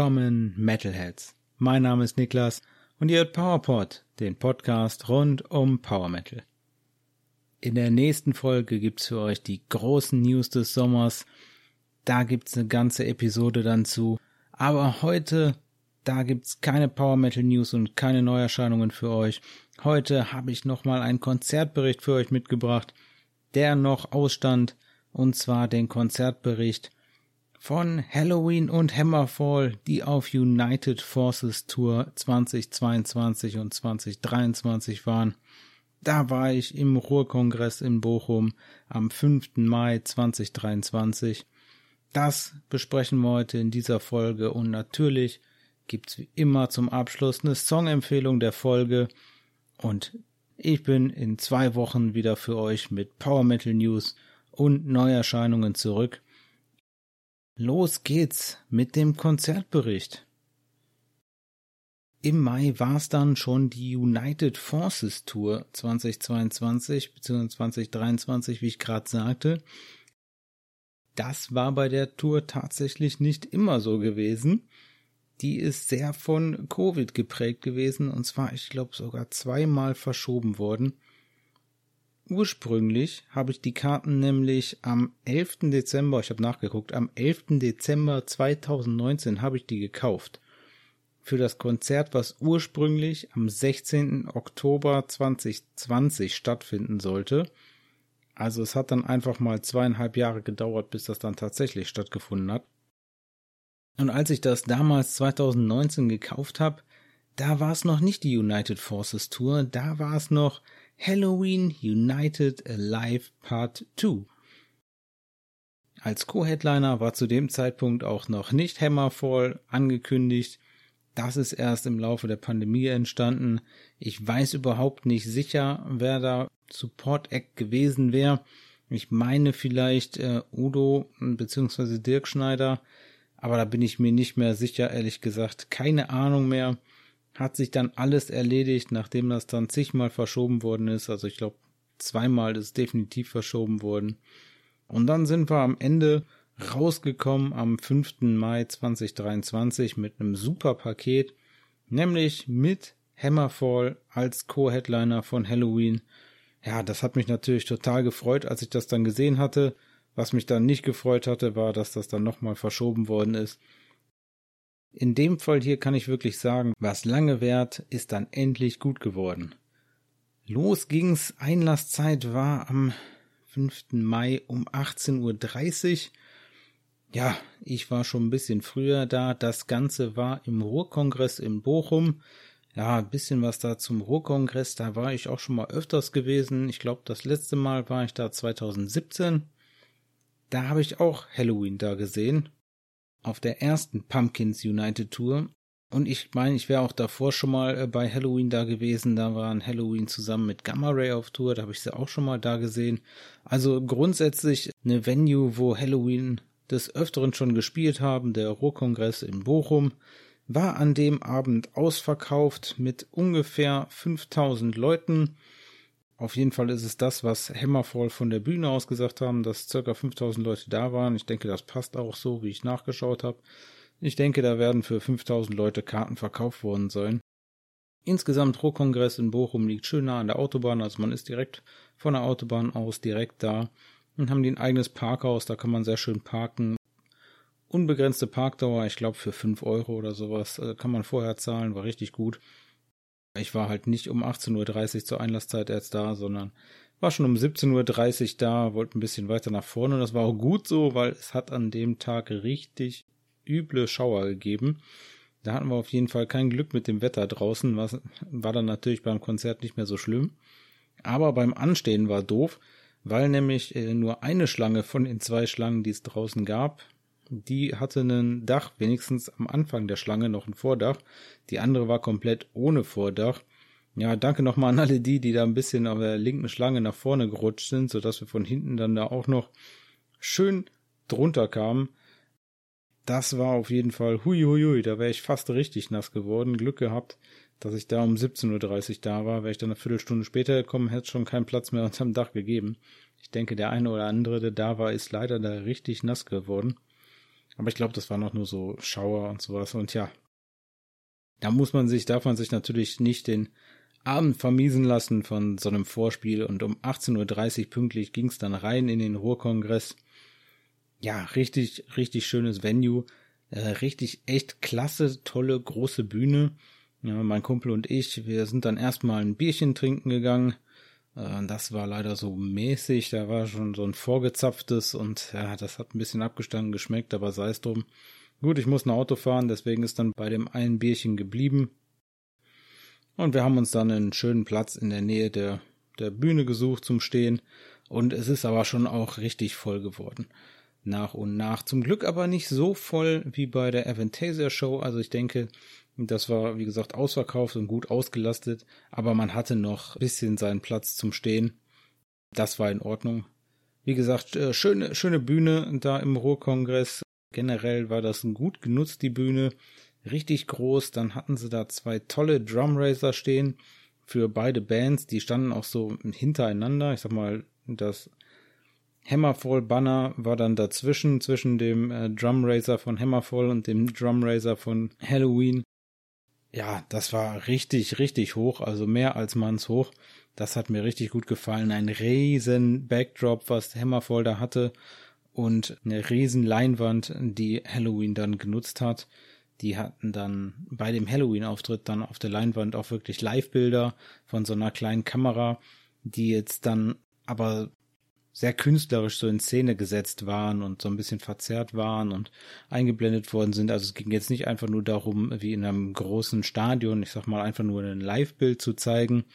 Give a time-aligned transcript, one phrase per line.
[0.00, 1.36] Willkommen, Metalheads.
[1.58, 2.62] Mein Name ist Niklas
[3.00, 6.42] und ihr hört PowerPod, den Podcast rund um Power Metal.
[7.60, 11.26] In der nächsten Folge gibt's für euch die großen News des Sommers.
[12.06, 14.18] Da gibt's eine ganze Episode dann zu.
[14.52, 15.54] Aber heute,
[16.04, 19.42] da gibt's keine Power Metal News und keine Neuerscheinungen für euch.
[19.84, 22.94] Heute habe ich nochmal einen Konzertbericht für euch mitgebracht,
[23.52, 24.76] der noch ausstand,
[25.12, 26.90] und zwar den Konzertbericht
[27.62, 35.34] von Halloween und Hammerfall, die auf United Forces Tour 2022 und 2023 waren.
[36.00, 38.54] Da war ich im Ruhrkongress in Bochum
[38.88, 39.50] am 5.
[39.56, 41.44] Mai 2023.
[42.14, 45.42] Das besprechen wir heute in dieser Folge und natürlich
[45.86, 49.08] gibt's wie immer zum Abschluss eine Songempfehlung der Folge
[49.76, 50.16] und
[50.56, 54.16] ich bin in zwei Wochen wieder für euch mit Power Metal News
[54.50, 56.22] und Neuerscheinungen zurück.
[57.62, 60.26] Los geht's mit dem Konzertbericht.
[62.22, 67.48] Im Mai war es dann schon die United Forces Tour 2022 bzw.
[67.48, 69.62] 2023, wie ich gerade sagte.
[71.14, 74.66] Das war bei der Tour tatsächlich nicht immer so gewesen.
[75.42, 80.94] Die ist sehr von Covid geprägt gewesen und zwar, ich glaube, sogar zweimal verschoben worden.
[82.30, 85.58] Ursprünglich habe ich die Karten nämlich am 11.
[85.62, 87.58] Dezember, ich habe nachgeguckt, am 11.
[87.58, 90.40] Dezember 2019 habe ich die gekauft.
[91.22, 94.28] Für das Konzert, was ursprünglich am 16.
[94.32, 97.50] Oktober 2020 stattfinden sollte.
[98.36, 102.64] Also es hat dann einfach mal zweieinhalb Jahre gedauert, bis das dann tatsächlich stattgefunden hat.
[103.98, 106.82] Und als ich das damals 2019 gekauft habe,
[107.34, 110.62] da war es noch nicht die United Forces Tour, da war es noch
[111.02, 114.26] Halloween United Alive Part 2.
[116.02, 120.58] Als Co-Headliner war zu dem Zeitpunkt auch noch nicht Hammerfall angekündigt.
[121.14, 123.62] Das ist erst im Laufe der Pandemie entstanden.
[123.98, 128.44] Ich weiß überhaupt nicht sicher, wer da Support Act gewesen wäre.
[128.90, 131.98] Ich meine vielleicht äh, Udo bzw.
[131.98, 132.82] Dirk Schneider,
[133.38, 135.70] aber da bin ich mir nicht mehr sicher, ehrlich gesagt.
[135.70, 136.76] Keine Ahnung mehr
[137.34, 141.10] hat sich dann alles erledigt, nachdem das dann zigmal verschoben worden ist.
[141.10, 141.56] Also ich glaube,
[141.98, 144.18] zweimal ist definitiv verschoben worden.
[144.86, 146.24] Und dann sind wir am Ende
[146.74, 148.20] rausgekommen am 5.
[148.20, 151.34] Mai 2023 mit einem super Paket,
[151.88, 156.02] nämlich mit Hammerfall als Co-Headliner von Halloween.
[156.64, 159.74] Ja, das hat mich natürlich total gefreut, als ich das dann gesehen hatte.
[160.14, 163.60] Was mich dann nicht gefreut hatte, war, dass das dann nochmal verschoben worden ist.
[164.92, 169.00] In dem Fall hier kann ich wirklich sagen, was lange währt, ist dann endlich gut
[169.00, 169.54] geworden.
[170.46, 172.92] Los ging's, Einlasszeit war am
[173.46, 173.92] 5.
[173.92, 176.10] Mai um 18.30 Uhr.
[177.12, 179.34] Ja, ich war schon ein bisschen früher da.
[179.34, 182.22] Das Ganze war im Ruhrkongress in Bochum.
[182.74, 184.74] Ja, ein bisschen was da zum Ruhrkongress.
[184.74, 186.68] Da war ich auch schon mal öfters gewesen.
[186.68, 189.44] Ich glaube, das letzte Mal war ich da 2017.
[190.50, 192.48] Da habe ich auch Halloween da gesehen
[193.22, 195.48] auf der ersten Pumpkins United Tour.
[195.92, 199.16] Und ich meine, ich wäre auch davor schon mal äh, bei Halloween da gewesen.
[199.16, 201.54] Da waren Halloween zusammen mit Gamma Ray auf Tour.
[201.54, 203.00] Da habe ich sie auch schon mal da gesehen.
[203.44, 208.32] Also grundsätzlich eine Venue, wo Halloween des Öfteren schon gespielt haben.
[208.32, 209.92] Der Ruhrkongress in Bochum
[210.46, 215.36] war an dem Abend ausverkauft mit ungefähr 5000 Leuten.
[216.20, 219.70] Auf jeden Fall ist es das, was Hammerfall von der Bühne aus gesagt haben, dass
[219.70, 221.16] circa 5000 Leute da waren.
[221.16, 223.38] Ich denke, das passt auch so, wie ich nachgeschaut habe.
[224.02, 227.20] Ich denke, da werden für 5000 Leute Karten verkauft worden sein.
[228.04, 231.62] Insgesamt Ruhrkongress in Bochum liegt schön nah an der Autobahn, also man ist direkt
[231.96, 233.70] von der Autobahn aus direkt da
[234.18, 236.76] und haben die ein eigenes Parkhaus, da kann man sehr schön parken.
[237.68, 241.84] Unbegrenzte Parkdauer, ich glaube für 5 Euro oder sowas, äh, kann man vorher zahlen, war
[241.84, 242.40] richtig gut.
[243.34, 246.52] Ich war halt nicht um 18.30 Uhr zur Einlasszeit erst da, sondern
[247.00, 250.24] war schon um 17.30 Uhr da, wollte ein bisschen weiter nach vorne und das war
[250.24, 253.06] auch gut so, weil es hat an dem Tag richtig
[253.46, 254.78] üble Schauer gegeben.
[255.42, 258.00] Da hatten wir auf jeden Fall kein Glück mit dem Wetter draußen, was
[258.30, 260.32] war dann natürlich beim Konzert nicht mehr so schlimm.
[261.02, 262.60] Aber beim Anstehen war doof,
[263.04, 266.82] weil nämlich äh, nur eine Schlange von den zwei Schlangen, die es draußen gab,
[267.30, 270.98] die hatte ein Dach, wenigstens am Anfang der Schlange noch ein Vordach.
[271.48, 273.42] Die andere war komplett ohne Vordach.
[273.94, 276.94] Ja, danke nochmal an alle die, die da ein bisschen auf der linken Schlange nach
[276.94, 279.50] vorne gerutscht sind, sodass wir von hinten dann da auch noch
[280.18, 280.64] schön
[281.06, 281.90] drunter kamen.
[283.06, 286.56] Das war auf jeden Fall hui hui hui, da wäre ich fast richtig nass geworden.
[286.56, 287.16] Glück gehabt,
[287.60, 289.42] dass ich da um 17.30 Uhr da war.
[289.42, 292.32] Wäre ich dann eine Viertelstunde später gekommen, hätte es schon keinen Platz mehr unterm Dach
[292.32, 292.76] gegeben.
[293.22, 296.76] Ich denke, der eine oder andere, der da war, ist leider da richtig nass geworden.
[297.60, 299.74] Aber ich glaube, das war noch nur so Schauer und sowas.
[299.74, 300.10] Und ja,
[301.40, 303.50] da muss man sich, darf man sich natürlich nicht den
[304.02, 306.42] Abend vermiesen lassen von so einem Vorspiel.
[306.42, 309.94] Und um 18.30 Uhr pünktlich ging es dann rein in den Ruhrkongress.
[311.00, 313.04] Ja, richtig, richtig schönes Venue.
[313.50, 316.52] Äh, richtig, echt klasse, tolle, große Bühne.
[317.02, 320.54] Ja, mein Kumpel und ich, wir sind dann erstmal ein Bierchen trinken gegangen.
[321.16, 325.78] Äh, das war leider so mäßig, da war schon so ein vorgezapftes und ja, das
[325.78, 327.84] hat ein bisschen abgestanden geschmeckt, aber sei es drum.
[328.42, 331.70] Gut, ich muss ein Auto fahren, deswegen ist dann bei dem einen Bierchen geblieben.
[333.16, 335.60] Und wir haben uns dann einen schönen Platz in der Nähe der,
[335.98, 337.42] der Bühne gesucht zum Stehen.
[337.90, 340.26] Und es ist aber schon auch richtig voll geworden.
[340.84, 341.62] Nach und nach.
[341.62, 344.78] Zum Glück aber nicht so voll wie bei der Aventasia Show.
[344.78, 345.48] Also ich denke,
[345.96, 350.60] das war, wie gesagt, ausverkauft und gut ausgelastet, aber man hatte noch ein bisschen seinen
[350.60, 351.58] Platz zum Stehen.
[352.32, 353.26] Das war in Ordnung.
[353.84, 357.02] Wie gesagt, äh, schöne, schöne Bühne da im Ruhrkongress.
[357.32, 359.50] Generell war das gut genutzt, die Bühne.
[360.10, 360.90] Richtig groß.
[360.90, 363.56] Dann hatten sie da zwei tolle Drumracer stehen
[364.06, 365.06] für beide Bands.
[365.06, 366.92] Die standen auch so hintereinander.
[366.92, 368.10] Ich sag mal, das
[369.06, 374.90] Hammerfall Banner war dann dazwischen, zwischen dem äh, Drumraiser von Hammerfall und dem Drumraiser von
[375.02, 375.62] Halloween
[376.52, 379.92] ja, das war richtig, richtig hoch, also mehr als mannshoch.
[380.34, 381.70] Das hat mir richtig gut gefallen.
[381.70, 384.72] Ein riesen Backdrop, was Hammerfall da hatte
[385.32, 389.06] und eine riesen Leinwand, die Halloween dann genutzt hat.
[389.60, 393.94] Die hatten dann bei dem Halloween-Auftritt dann auf der Leinwand auch wirklich Live-Bilder
[394.24, 395.58] von so einer kleinen Kamera,
[396.02, 397.70] die jetzt dann aber
[398.40, 402.30] sehr künstlerisch so in Szene gesetzt waren und so ein bisschen verzerrt waren und
[402.70, 403.70] eingeblendet worden sind.
[403.70, 407.26] Also es ging jetzt nicht einfach nur darum, wie in einem großen Stadion, ich sag
[407.26, 409.26] mal, einfach nur ein Live-Bild zu zeigen,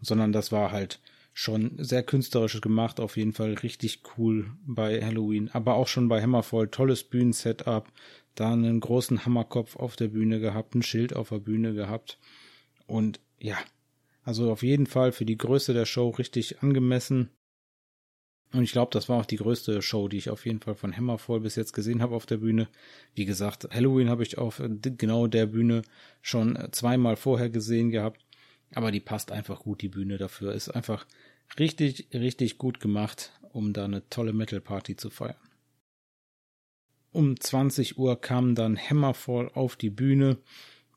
[0.00, 0.98] sondern das war halt
[1.32, 6.20] schon sehr künstlerisch gemacht, auf jeden Fall richtig cool bei Halloween, aber auch schon bei
[6.20, 7.92] Hammerfall, tolles Bühnensetup,
[8.34, 12.18] da einen großen Hammerkopf auf der Bühne gehabt, ein Schild auf der Bühne gehabt.
[12.88, 13.56] Und ja,
[14.24, 17.30] also auf jeden Fall für die Größe der Show richtig angemessen
[18.52, 20.96] und ich glaube, das war auch die größte Show, die ich auf jeden Fall von
[20.96, 22.68] Hammerfall bis jetzt gesehen habe auf der Bühne.
[23.14, 25.82] Wie gesagt, Halloween habe ich auf genau der Bühne
[26.22, 28.24] schon zweimal vorher gesehen gehabt.
[28.74, 30.52] Aber die passt einfach gut, die Bühne dafür.
[30.52, 31.06] Ist einfach
[31.58, 35.36] richtig, richtig gut gemacht, um da eine tolle Metal Party zu feiern.
[37.12, 40.38] Um 20 Uhr kam dann Hammerfall auf die Bühne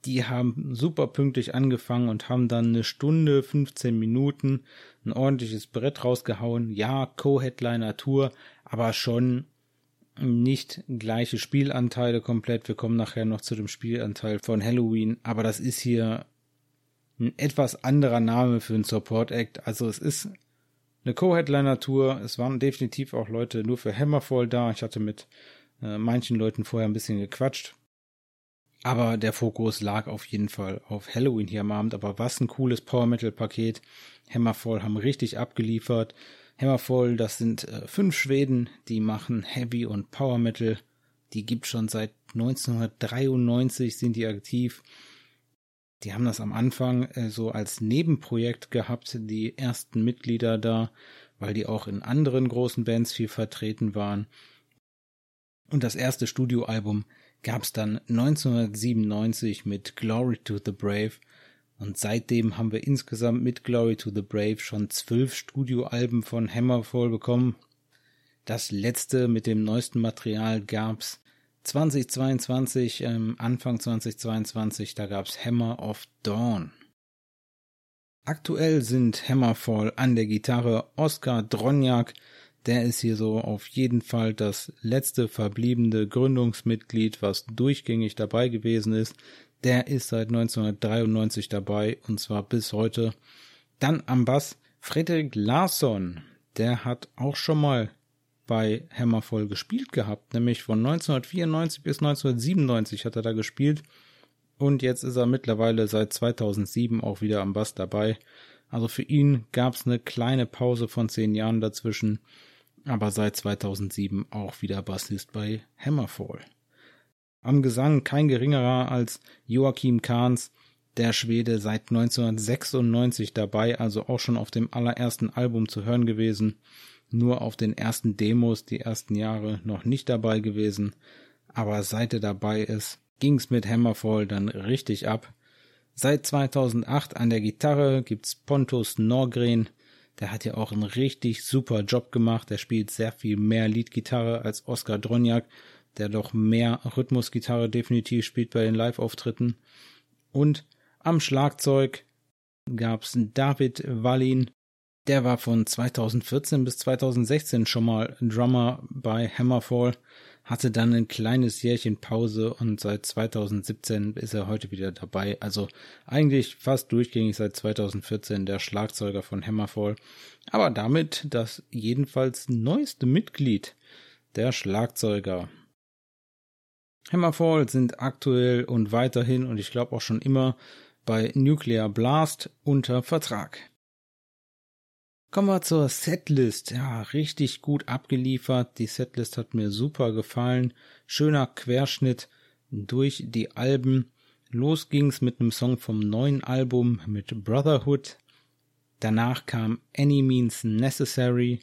[0.06, 4.64] die haben super pünktlich angefangen und haben dann eine Stunde, 15 Minuten
[5.06, 6.72] ein ordentliches Brett rausgehauen.
[6.72, 8.32] Ja, Co-Headliner Tour,
[8.64, 9.46] aber schon
[10.20, 12.68] nicht gleiche Spielanteile komplett.
[12.68, 16.26] Wir kommen nachher noch zu dem Spielanteil von Halloween, aber das ist hier
[17.20, 19.68] ein etwas anderer Name für einen Support Act.
[19.68, 20.30] Also es ist
[21.04, 22.20] eine Co-Headliner Tour.
[22.24, 24.72] Es waren definitiv auch Leute nur für Hammerfall da.
[24.72, 25.28] Ich hatte mit
[25.82, 27.76] äh, manchen Leuten vorher ein bisschen gequatscht.
[28.84, 31.94] Aber der Fokus lag auf jeden Fall auf Halloween hier am Abend.
[31.94, 33.82] Aber was ein cooles Power Metal Paket.
[34.30, 36.16] Hammerfall haben richtig abgeliefert.
[36.58, 40.78] Hammerfall, das sind äh, fünf Schweden, die machen Heavy und Power Metal.
[41.34, 44.84] Die gibt schon seit 1993 sind die aktiv.
[46.04, 50.92] Die haben das am Anfang äh, so als Nebenprojekt gehabt, die ersten Mitglieder da,
[51.40, 54.28] weil die auch in anderen großen Bands viel vertreten waren.
[55.70, 57.06] Und das erste Studioalbum
[57.44, 61.14] gab es dann 1997 mit Glory to the Brave
[61.78, 67.10] und seitdem haben wir insgesamt mit Glory to the Brave schon zwölf Studioalben von Hammerfall
[67.10, 67.56] bekommen.
[68.46, 71.20] Das letzte mit dem neuesten Material gab's
[71.64, 76.72] 2022, ähm, Anfang 2022, da gab's Hammer of Dawn.
[78.26, 82.14] Aktuell sind Hammerfall an der Gitarre Oskar Dronjak,
[82.66, 88.94] der ist hier so auf jeden Fall das letzte verbliebene Gründungsmitglied, was durchgängig dabei gewesen
[88.94, 89.16] ist.
[89.64, 93.14] Der ist seit 1993 dabei und zwar bis heute.
[93.80, 96.22] Dann am Bass Frederik Larsson.
[96.58, 97.92] Der hat auch schon mal
[98.46, 103.84] bei Hammerfall gespielt gehabt, nämlich von 1994 bis 1997 hat er da gespielt.
[104.58, 108.20] Und jetzt ist er mittlerweile seit 2007 auch wieder am Bass dabei.
[108.70, 112.20] Also für ihn gab es eine kleine Pause von zehn Jahren dazwischen
[112.86, 116.42] aber seit 2007 auch wieder Bassist bei Hammerfall.
[117.42, 120.52] Am Gesang kein geringerer als Joachim Kahns,
[120.98, 126.60] der Schwede seit 1996 dabei, also auch schon auf dem allerersten Album zu hören gewesen,
[127.10, 130.96] nur auf den ersten Demos die ersten Jahre noch nicht dabei gewesen,
[131.48, 135.34] aber seit er dabei ist, ging's mit Hammerfall dann richtig ab.
[135.94, 139.70] Seit 2008 an der Gitarre gibt's Pontus Norgren,
[140.22, 142.52] der hat ja auch einen richtig super Job gemacht.
[142.52, 145.50] Der spielt sehr viel mehr Leadgitarre als Oskar Dronjak.
[145.98, 149.58] der doch mehr Rhythmusgitarre definitiv spielt bei den Live-Auftritten.
[150.32, 150.66] Und
[151.00, 152.06] am Schlagzeug
[152.74, 154.52] gab's David Wallin.
[155.08, 159.98] Der war von 2014 bis 2016 schon mal Drummer bei Hammerfall,
[160.44, 165.38] hatte dann ein kleines Jährchen Pause und seit 2017 ist er heute wieder dabei.
[165.40, 165.70] Also
[166.06, 169.96] eigentlich fast durchgängig seit 2014 der Schlagzeuger von Hammerfall.
[170.52, 173.76] Aber damit das jedenfalls neueste Mitglied
[174.36, 175.50] der Schlagzeuger.
[177.12, 180.56] Hammerfall sind aktuell und weiterhin und ich glaube auch schon immer
[181.08, 183.71] bei Nuclear Blast unter Vertrag.
[185.32, 186.72] Kommen wir zur Setlist.
[186.72, 188.78] Ja, richtig gut abgeliefert.
[188.80, 190.74] Die Setlist hat mir super gefallen.
[191.08, 192.28] Schöner Querschnitt
[192.70, 194.12] durch die Alben.
[194.50, 198.18] Los ging's mit einem Song vom neuen Album mit Brotherhood.
[199.00, 201.62] Danach kam Any Means Necessary.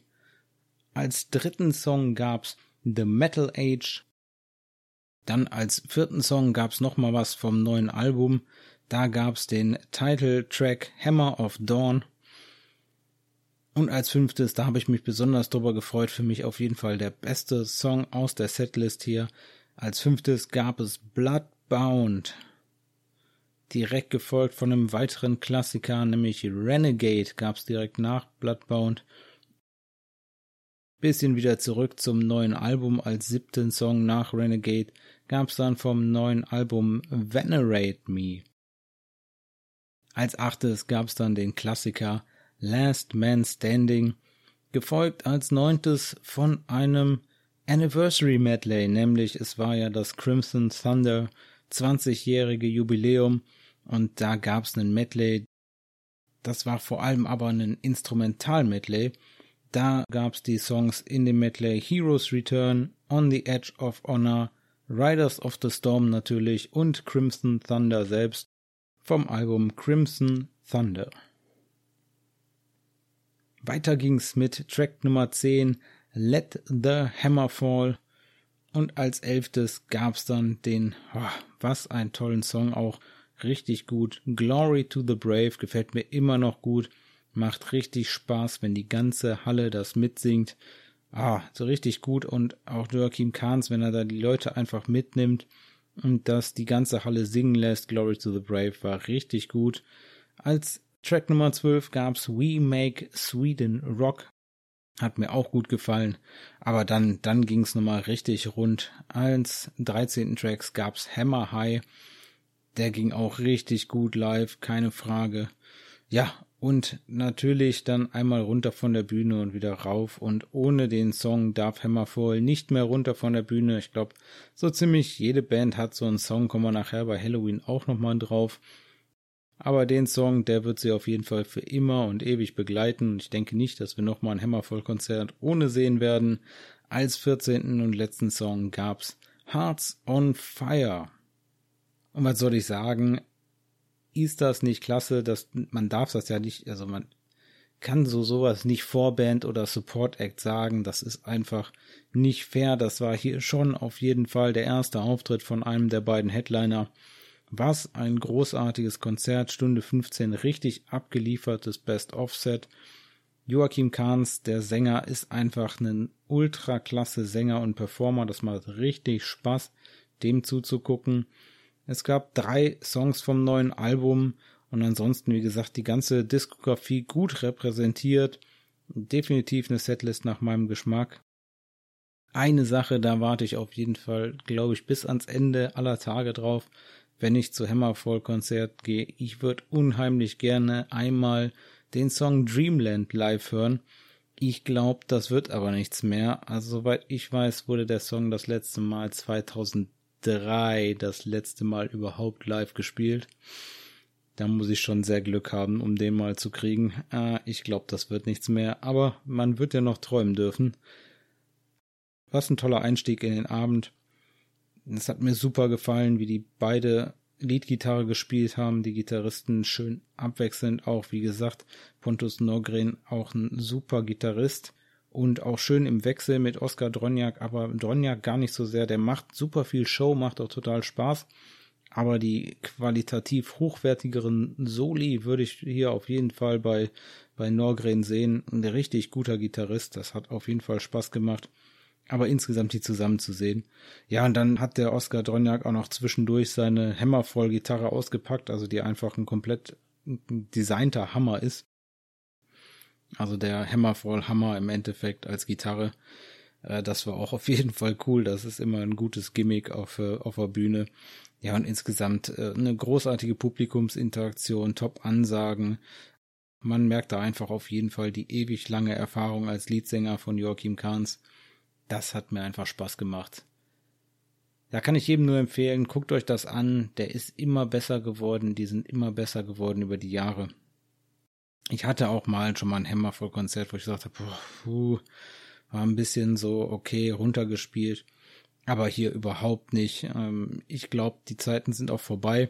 [0.95, 4.07] Als dritten Song gab's The Metal Age.
[5.27, 8.41] Dann als vierten Song gab's noch mal was vom neuen Album.
[8.89, 12.03] Da gab's den Title Track Hammer of Dawn.
[13.79, 16.99] Und als fünftes, da habe ich mich besonders drüber gefreut, für mich auf jeden Fall
[16.99, 19.29] der beste Song aus der Setlist hier.
[19.77, 22.35] Als fünftes gab es Bloodbound.
[23.73, 29.05] Direkt gefolgt von einem weiteren Klassiker, nämlich Renegade gab's direkt nach Bloodbound.
[31.01, 34.93] Bisschen wieder zurück zum neuen Album als siebten Song nach Renegade
[35.29, 38.43] gab's dann vom neuen Album Venerate Me.
[40.15, 42.25] Als achtes gab's dann den Klassiker
[42.61, 44.15] Last Man Standing,
[44.73, 47.21] gefolgt als neuntes von einem
[47.67, 51.29] Anniversary Medley, nämlich es war ja das Crimson Thunder
[51.71, 53.43] 20-jährige Jubiläum
[53.85, 55.45] und da gab's einen Medley.
[56.43, 59.13] Das war vor allem aber ein Instrumental-Medley.
[59.71, 64.51] Da gab's die Songs in dem Medley Heroes Return, On the Edge of Honor,
[64.89, 68.49] Riders of the Storm natürlich und Crimson Thunder selbst
[69.03, 71.11] vom Album Crimson Thunder.
[73.63, 75.79] Weiter ging's mit Track Nummer 10
[76.15, 77.99] Let the Hammer Fall
[78.73, 83.01] und als elftes gab's dann den, oh, was ein tollen Song auch,
[83.43, 84.23] richtig gut.
[84.27, 86.89] Glory to the Brave gefällt mir immer noch gut,
[87.33, 90.57] macht richtig Spaß, wenn die ganze Halle das mitsingt.
[91.11, 95.47] Ah, so richtig gut und auch Joachim Kahns, wenn er da die Leute einfach mitnimmt
[96.03, 97.89] und das die ganze Halle singen lässt.
[97.89, 99.83] Glory to the Brave war richtig gut.
[100.37, 104.33] Als Track Nummer 12 gab's We Make Sweden Rock.
[105.01, 106.19] Hat mir auch gut gefallen.
[106.61, 108.93] Aber dann, dann ging's nochmal richtig rund.
[109.07, 110.37] Als 13.
[110.37, 111.83] Tracks gab's Hammer High.
[112.77, 115.49] Der ging auch richtig gut live, keine Frage.
[116.09, 120.19] Ja, und natürlich dann einmal runter von der Bühne und wieder rauf.
[120.19, 123.79] Und ohne den Song darf Hammerfall nicht mehr runter von der Bühne.
[123.79, 124.15] Ich glaube,
[124.55, 128.19] so ziemlich jede Band hat so einen Song, kommen wir nachher bei Halloween auch nochmal
[128.19, 128.59] drauf.
[129.59, 133.13] Aber den Song, der wird sie auf jeden Fall für immer und ewig begleiten.
[133.13, 136.41] Und ich denke nicht, dass wir nochmal ein Hammerfall-Konzert ohne sehen werden.
[136.89, 137.81] Als 14.
[137.81, 141.09] und letzten Song gab's Hearts on Fire.
[142.13, 143.21] Und was soll ich sagen?
[144.25, 147.07] ist das nicht klasse, dass man darf das ja nicht, also man
[147.81, 151.73] kann so sowas nicht Vorband oder Support Act sagen, das ist einfach
[152.13, 152.77] nicht fair.
[152.77, 156.91] Das war hier schon auf jeden Fall der erste Auftritt von einem der beiden Headliner.
[157.51, 162.69] Was ein großartiges Konzert, Stunde 15, richtig abgeliefertes Best-of-Set.
[163.47, 168.27] Joachim Kahns, der Sänger, ist einfach ein ultra klasse Sänger und Performer.
[168.27, 169.73] Das macht richtig Spaß,
[170.23, 171.27] dem zuzugucken.
[171.87, 174.35] Es gab drei Songs vom neuen Album
[174.71, 178.39] und ansonsten, wie gesagt, die ganze Diskografie gut repräsentiert.
[178.89, 181.23] Definitiv eine Setlist nach meinem Geschmack.
[182.35, 186.35] Eine Sache, da warte ich auf jeden Fall, glaube ich, bis ans Ende aller Tage
[186.35, 186.71] drauf,
[187.21, 189.07] wenn ich zu Hammerfall Konzert gehe.
[189.17, 191.53] Ich würde unheimlich gerne einmal
[191.95, 193.81] den Song Dreamland live hören.
[194.39, 196.49] Ich glaube, das wird aber nichts mehr.
[196.49, 199.89] Also soweit ich weiß, wurde der Song das letzte Mal 2000
[200.23, 203.29] 3 das letzte Mal überhaupt live gespielt.
[204.37, 206.93] Da muss ich schon sehr Glück haben, um den mal zu kriegen.
[207.13, 210.77] Äh, ich glaube, das wird nichts mehr, aber man wird ja noch träumen dürfen.
[212.31, 213.93] Was ein toller Einstieg in den Abend.
[214.95, 220.87] Es hat mir super gefallen, wie die beide Leadgitarre gespielt haben, die Gitarristen schön abwechselnd
[220.87, 221.67] auch, wie gesagt,
[222.01, 224.75] Pontus Norgren auch ein super Gitarrist
[225.11, 228.87] und auch schön im Wechsel mit Oskar Dronjak, aber Dronjak gar nicht so sehr.
[228.87, 231.27] Der macht super viel Show, macht auch total Spaß.
[231.91, 236.91] Aber die qualitativ hochwertigeren Soli würde ich hier auf jeden Fall bei,
[237.35, 238.45] bei Norgren sehen.
[238.53, 239.97] Ein richtig guter Gitarrist.
[239.97, 241.49] Das hat auf jeden Fall Spaß gemacht.
[242.09, 243.65] Aber insgesamt die zusammen zu sehen.
[244.09, 248.81] Ja, und dann hat der Oscar Droniak auch noch zwischendurch seine Hammervoll-Gitarre ausgepackt, also die
[248.81, 251.67] einfach ein komplett designter Hammer ist.
[253.17, 255.93] Also der Hammervoll Hammer im Endeffekt als Gitarre.
[256.63, 258.25] Äh, das war auch auf jeden Fall cool.
[258.25, 260.87] Das ist immer ein gutes Gimmick auf, äh, auf der Bühne.
[261.41, 265.79] Ja, und insgesamt äh, eine großartige Publikumsinteraktion, Top-Ansagen.
[266.61, 270.77] Man merkt da einfach auf jeden Fall die ewig lange Erfahrung als Leadsänger von Joachim
[270.77, 271.21] Kahns.
[271.89, 273.45] Das hat mir einfach Spaß gemacht.
[274.71, 276.91] Da kann ich jedem nur empfehlen, guckt euch das an.
[276.99, 278.55] Der ist immer besser geworden.
[278.55, 280.49] Die sind immer besser geworden über die Jahre.
[281.71, 284.15] Ich hatte auch mal schon mal ein Hammerfall-Konzert, wo ich gesagt habe,
[284.63, 284.99] puh,
[285.71, 288.05] war ein bisschen so okay runtergespielt.
[288.67, 290.05] Aber hier überhaupt nicht.
[290.05, 292.49] Ähm, ich glaube, die Zeiten sind auch vorbei.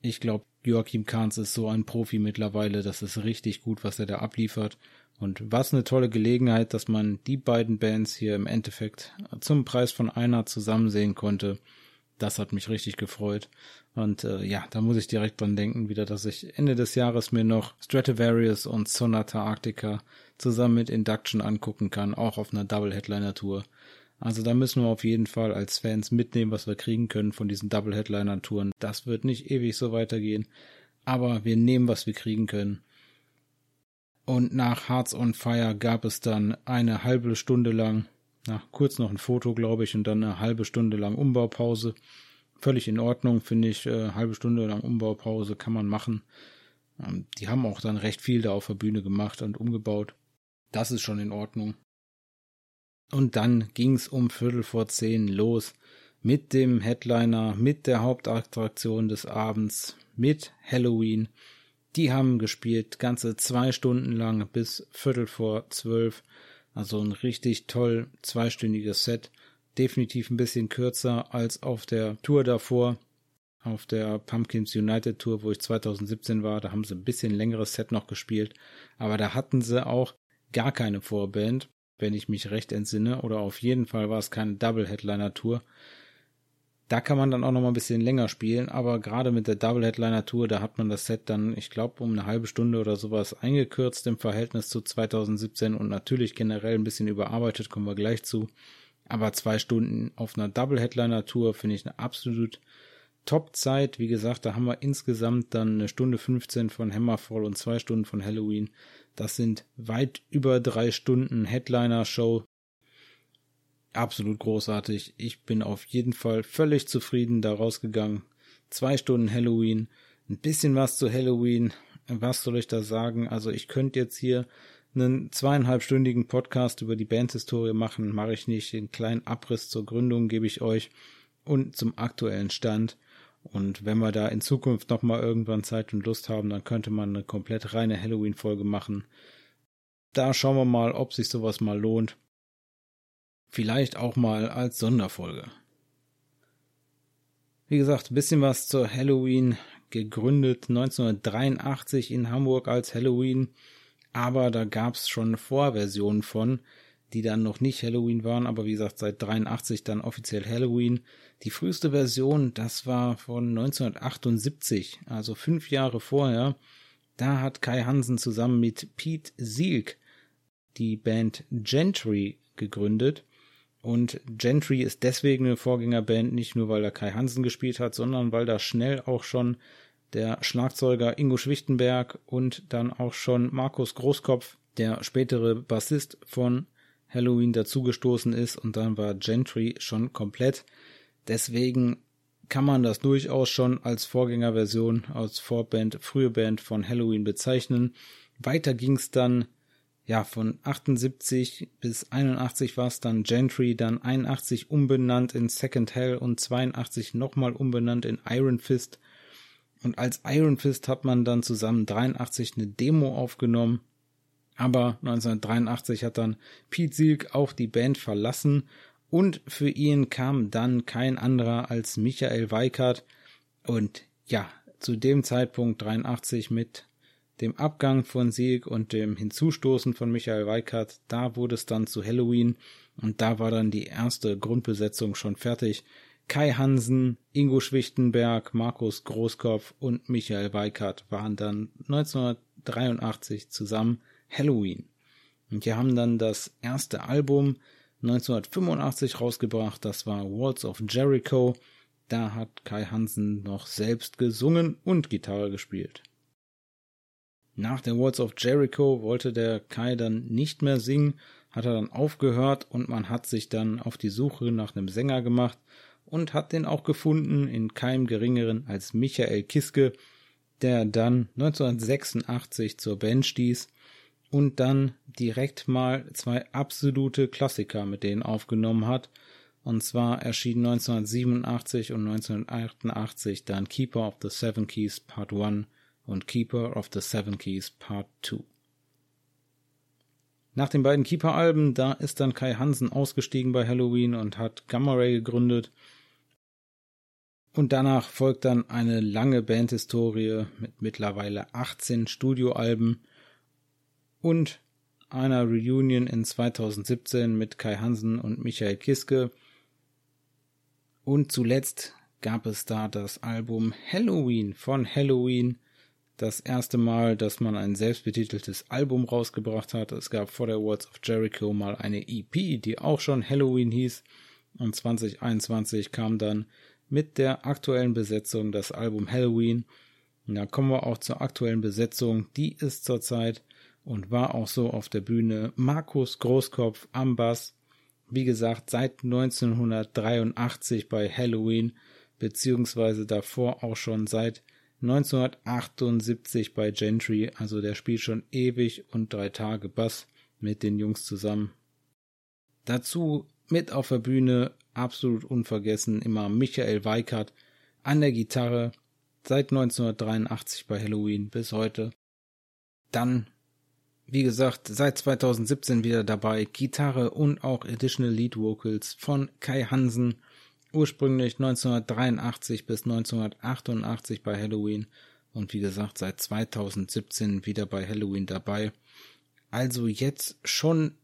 [0.00, 2.82] Ich glaube, Joachim Kahns ist so ein Profi mittlerweile.
[2.82, 4.78] Das ist richtig gut, was er da abliefert.
[5.18, 9.92] Und was eine tolle Gelegenheit, dass man die beiden Bands hier im Endeffekt zum Preis
[9.92, 11.58] von einer zusammen sehen konnte.
[12.18, 13.48] Das hat mich richtig gefreut.
[13.94, 17.32] Und äh, ja, da muss ich direkt dran denken, wieder, dass ich Ende des Jahres
[17.32, 20.02] mir noch Stratovarius und Sonata Arctica
[20.36, 23.64] zusammen mit Induction angucken kann, auch auf einer Double Headliner Tour.
[24.18, 27.48] Also da müssen wir auf jeden Fall als Fans mitnehmen, was wir kriegen können von
[27.48, 28.72] diesen Double Headliner Touren.
[28.78, 30.48] Das wird nicht ewig so weitergehen,
[31.04, 32.82] aber wir nehmen, was wir kriegen können.
[34.24, 38.06] Und nach Hearts on Fire gab es dann eine halbe Stunde lang,
[38.48, 41.94] na, kurz noch ein Foto, glaube ich, und dann eine halbe Stunde lang Umbaupause.
[42.58, 43.86] Völlig in Ordnung, finde ich.
[43.86, 46.22] Äh, halbe Stunde lang Umbaupause kann man machen.
[46.98, 50.14] Ähm, die haben auch dann recht viel da auf der Bühne gemacht und umgebaut.
[50.72, 51.74] Das ist schon in Ordnung.
[53.12, 55.74] Und dann ging's um Viertel vor zehn los
[56.22, 61.28] mit dem Headliner, mit der Hauptattraktion des Abends, mit Halloween.
[61.94, 66.24] Die haben gespielt ganze zwei Stunden lang bis Viertel vor zwölf.
[66.74, 69.30] Also ein richtig toll zweistündiges Set.
[69.78, 72.98] Definitiv ein bisschen kürzer als auf der Tour davor.
[73.62, 77.74] Auf der Pumpkins United Tour, wo ich 2017 war, da haben sie ein bisschen längeres
[77.74, 78.54] Set noch gespielt.
[78.98, 80.14] Aber da hatten sie auch
[80.52, 84.54] gar keine Vorband wenn ich mich recht entsinne, oder auf jeden Fall war es keine
[84.54, 85.62] Double Headliner Tour.
[86.88, 89.56] Da kann man dann auch noch mal ein bisschen länger spielen, aber gerade mit der
[89.56, 92.78] Double Headliner Tour, da hat man das Set dann, ich glaube, um eine halbe Stunde
[92.78, 97.96] oder sowas eingekürzt im Verhältnis zu 2017 und natürlich generell ein bisschen überarbeitet, kommen wir
[97.96, 98.48] gleich zu.
[99.08, 102.60] Aber zwei Stunden auf einer Double Headliner Tour finde ich eine absolut
[103.24, 103.98] Top-Zeit.
[103.98, 108.04] Wie gesagt, da haben wir insgesamt dann eine Stunde 15 von Hammerfall und zwei Stunden
[108.04, 108.70] von Halloween.
[109.16, 112.44] Das sind weit über drei Stunden Headliner-Show.
[113.94, 115.14] Absolut großartig.
[115.16, 118.22] Ich bin auf jeden Fall völlig zufrieden da rausgegangen.
[118.68, 119.88] Zwei Stunden Halloween.
[120.28, 121.72] Ein bisschen was zu Halloween.
[122.08, 123.26] Was soll ich da sagen?
[123.26, 124.46] Also ich könnte jetzt hier
[124.94, 128.14] einen zweieinhalbstündigen Podcast über die Bandhistorie machen.
[128.14, 128.72] Mache ich nicht.
[128.74, 130.90] Den kleinen Abriss zur Gründung gebe ich euch
[131.44, 132.98] und zum aktuellen Stand.
[133.52, 137.10] Und wenn wir da in Zukunft nochmal irgendwann Zeit und Lust haben, dann könnte man
[137.10, 139.04] eine komplett reine Halloween-Folge machen.
[140.12, 142.16] Da schauen wir mal, ob sich sowas mal lohnt.
[143.48, 145.44] Vielleicht auch mal als Sonderfolge.
[147.68, 149.56] Wie gesagt, bisschen was zur Halloween.
[149.90, 153.48] Gegründet 1983 in Hamburg als Halloween.
[154.12, 156.60] Aber da gab's schon Vorversionen von
[157.12, 161.00] die dann noch nicht Halloween waren, aber wie gesagt, seit 83 dann offiziell Halloween.
[161.42, 166.56] Die früheste Version, das war von 1978, also fünf Jahre vorher.
[167.16, 169.98] Da hat Kai Hansen zusammen mit Pete Sielk
[170.76, 173.24] die Band Gentry gegründet.
[173.82, 178.32] Und Gentry ist deswegen eine Vorgängerband, nicht nur weil da Kai Hansen gespielt hat, sondern
[178.32, 179.56] weil da schnell auch schon
[180.12, 186.66] der Schlagzeuger Ingo Schwichtenberg und dann auch schon Markus Großkopf, der spätere Bassist von
[187.08, 190.64] Halloween dazugestoßen ist und dann war Gentry schon komplett.
[191.28, 191.98] Deswegen
[192.48, 197.94] kann man das durchaus schon als Vorgängerversion, als Vorband, frühe Band von Halloween bezeichnen.
[198.38, 199.46] Weiter ging's dann,
[200.04, 206.16] ja, von 78 bis 81 war es dann Gentry, dann 81 umbenannt in Second Hell
[206.16, 209.00] und 82 nochmal umbenannt in Iron Fist.
[209.82, 213.80] Und als Iron Fist hat man dann zusammen 83 eine Demo aufgenommen
[214.56, 216.36] aber 1983 hat dann
[216.70, 218.68] Pete Sieg auch die Band verlassen
[219.10, 223.04] und für ihn kam dann kein anderer als Michael Weikert.
[223.66, 226.86] Und ja, zu dem Zeitpunkt 83 mit
[227.40, 232.04] dem Abgang von Sieg und dem Hinzustoßen von Michael Weikert, da wurde es dann zu
[232.04, 232.56] Halloween
[232.96, 235.84] und da war dann die erste Grundbesetzung schon fertig.
[236.28, 244.88] Kai Hansen, Ingo Schwichtenberg, Markus Großkopf und Michael Weikert waren dann 1983 zusammen Halloween.
[245.50, 247.56] Und die haben dann das erste Album
[248.08, 249.84] 1985 rausgebracht.
[249.84, 251.56] Das war Walls of Jericho.
[252.08, 256.02] Da hat Kai Hansen noch selbst gesungen und Gitarre gespielt.
[257.56, 261.14] Nach der Walls of Jericho wollte der Kai dann nicht mehr singen,
[261.50, 265.22] hat er dann aufgehört und man hat sich dann auf die Suche nach einem Sänger
[265.22, 265.58] gemacht
[266.04, 269.94] und hat den auch gefunden in keinem geringeren als Michael Kiske,
[270.62, 273.68] der dann 1986 zur Band stieß
[274.30, 279.10] und dann direkt mal zwei absolute Klassiker mit denen aufgenommen hat.
[279.62, 285.66] Und zwar erschien 1987 und 1988 dann Keeper of the Seven Keys Part 1
[286.06, 288.38] und Keeper of the Seven Keys Part 2.
[290.54, 294.94] Nach den beiden Keeper-Alben, da ist dann Kai Hansen ausgestiegen bei Halloween und hat Gamma
[294.94, 295.70] Ray gegründet.
[297.52, 303.02] Und danach folgt dann eine lange Bandhistorie mit mittlerweile 18 Studioalben
[304.26, 304.60] und
[305.08, 309.30] einer Reunion in 2017 mit Kai Hansen und Michael Kiske.
[311.04, 315.58] Und zuletzt gab es da das Album Halloween von Halloween
[316.16, 319.92] das erste Mal, dass man ein selbstbetiteltes Album rausgebracht hat.
[319.92, 324.02] Es gab vor der Words of Jericho mal eine EP, die auch schon Halloween hieß.
[324.58, 326.46] Und 2021 kam dann
[326.88, 329.66] mit der aktuellen Besetzung das Album Halloween.
[330.26, 332.26] Und da kommen wir auch zur aktuellen Besetzung.
[332.36, 333.44] Die ist zurzeit
[333.86, 337.54] und war auch so auf der Bühne Markus Großkopf am Bass.
[338.10, 341.72] Wie gesagt, seit 1983 bei Halloween,
[342.18, 344.42] beziehungsweise davor auch schon seit
[344.82, 350.08] 1978 bei Gentry, also der spielt schon ewig und drei Tage Bass
[350.40, 351.52] mit den Jungs zusammen.
[352.64, 357.32] Dazu mit auf der Bühne, absolut unvergessen, immer Michael Weikert
[357.84, 358.72] an der Gitarre,
[359.24, 361.90] seit 1983 bei Halloween bis heute.
[362.90, 363.28] Dann,
[364.06, 370.16] wie gesagt, seit 2017 wieder dabei, Gitarre und auch Additional Lead Vocals von Kai Hansen
[370.72, 374.86] ursprünglich 1983 bis 1988 bei Halloween
[375.32, 378.72] und wie gesagt seit 2017 wieder bei Halloween dabei.
[379.50, 380.94] Also jetzt schon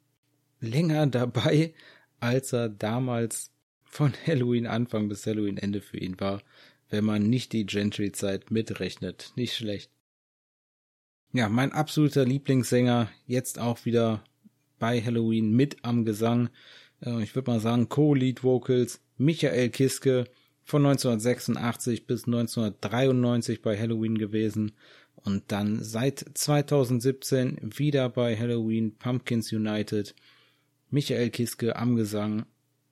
[0.61, 1.75] länger dabei,
[2.21, 3.51] als er damals
[3.85, 6.43] von Halloween Anfang bis Halloween Ende für ihn war,
[6.89, 9.33] wenn man nicht die Gentry-Zeit mitrechnet.
[9.37, 9.91] Nicht schlecht.
[11.35, 14.23] Ja, mein absoluter Lieblingssänger, jetzt auch wieder
[14.79, 16.51] bei Halloween mit am Gesang.
[17.01, 20.27] Äh, ich würde mal sagen, Co-Lead Vocals Michael Kiske
[20.63, 24.73] von 1986 bis 1993 bei Halloween gewesen
[25.15, 30.15] und dann seit 2017 wieder bei Halloween Pumpkins United.
[30.91, 32.45] Michael Kiske am Gesang.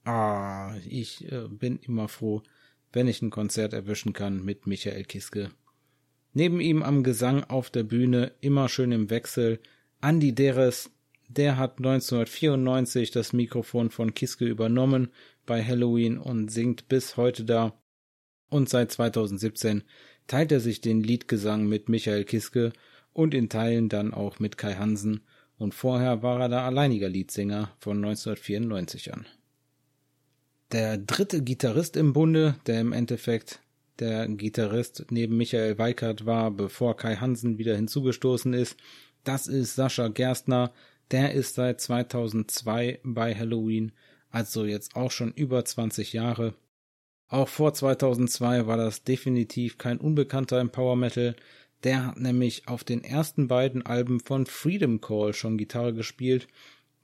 [0.04, 2.42] Ah, ich äh, bin immer froh,
[2.90, 5.50] wenn ich ein Konzert erwischen kann mit Michael Kiske.
[6.32, 9.58] Neben ihm am Gesang auf der Bühne immer schön im Wechsel
[10.00, 10.90] Andy Deres,
[11.28, 15.10] der hat 1994 das Mikrofon von Kiske übernommen
[15.46, 17.80] bei Halloween und singt bis heute da.
[18.48, 19.82] Und seit 2017
[20.26, 22.72] teilt er sich den Liedgesang mit Michael Kiske
[23.12, 25.22] und in Teilen dann auch mit Kai Hansen
[25.60, 29.26] und vorher war er da alleiniger Liedsänger von 1994 an.
[30.72, 33.60] Der dritte Gitarrist im Bunde, der im Endeffekt
[34.00, 38.76] der Gitarrist neben Michael Weikert war, bevor Kai Hansen wieder hinzugestoßen ist,
[39.24, 40.72] das ist Sascha Gerstner,
[41.10, 43.92] der ist seit 2002 bei Halloween,
[44.30, 46.54] also jetzt auch schon über 20 Jahre.
[47.28, 51.36] Auch vor 2002 war das definitiv kein Unbekannter im Power Metal.
[51.84, 56.48] Der hat nämlich auf den ersten beiden Alben von Freedom Call schon Gitarre gespielt,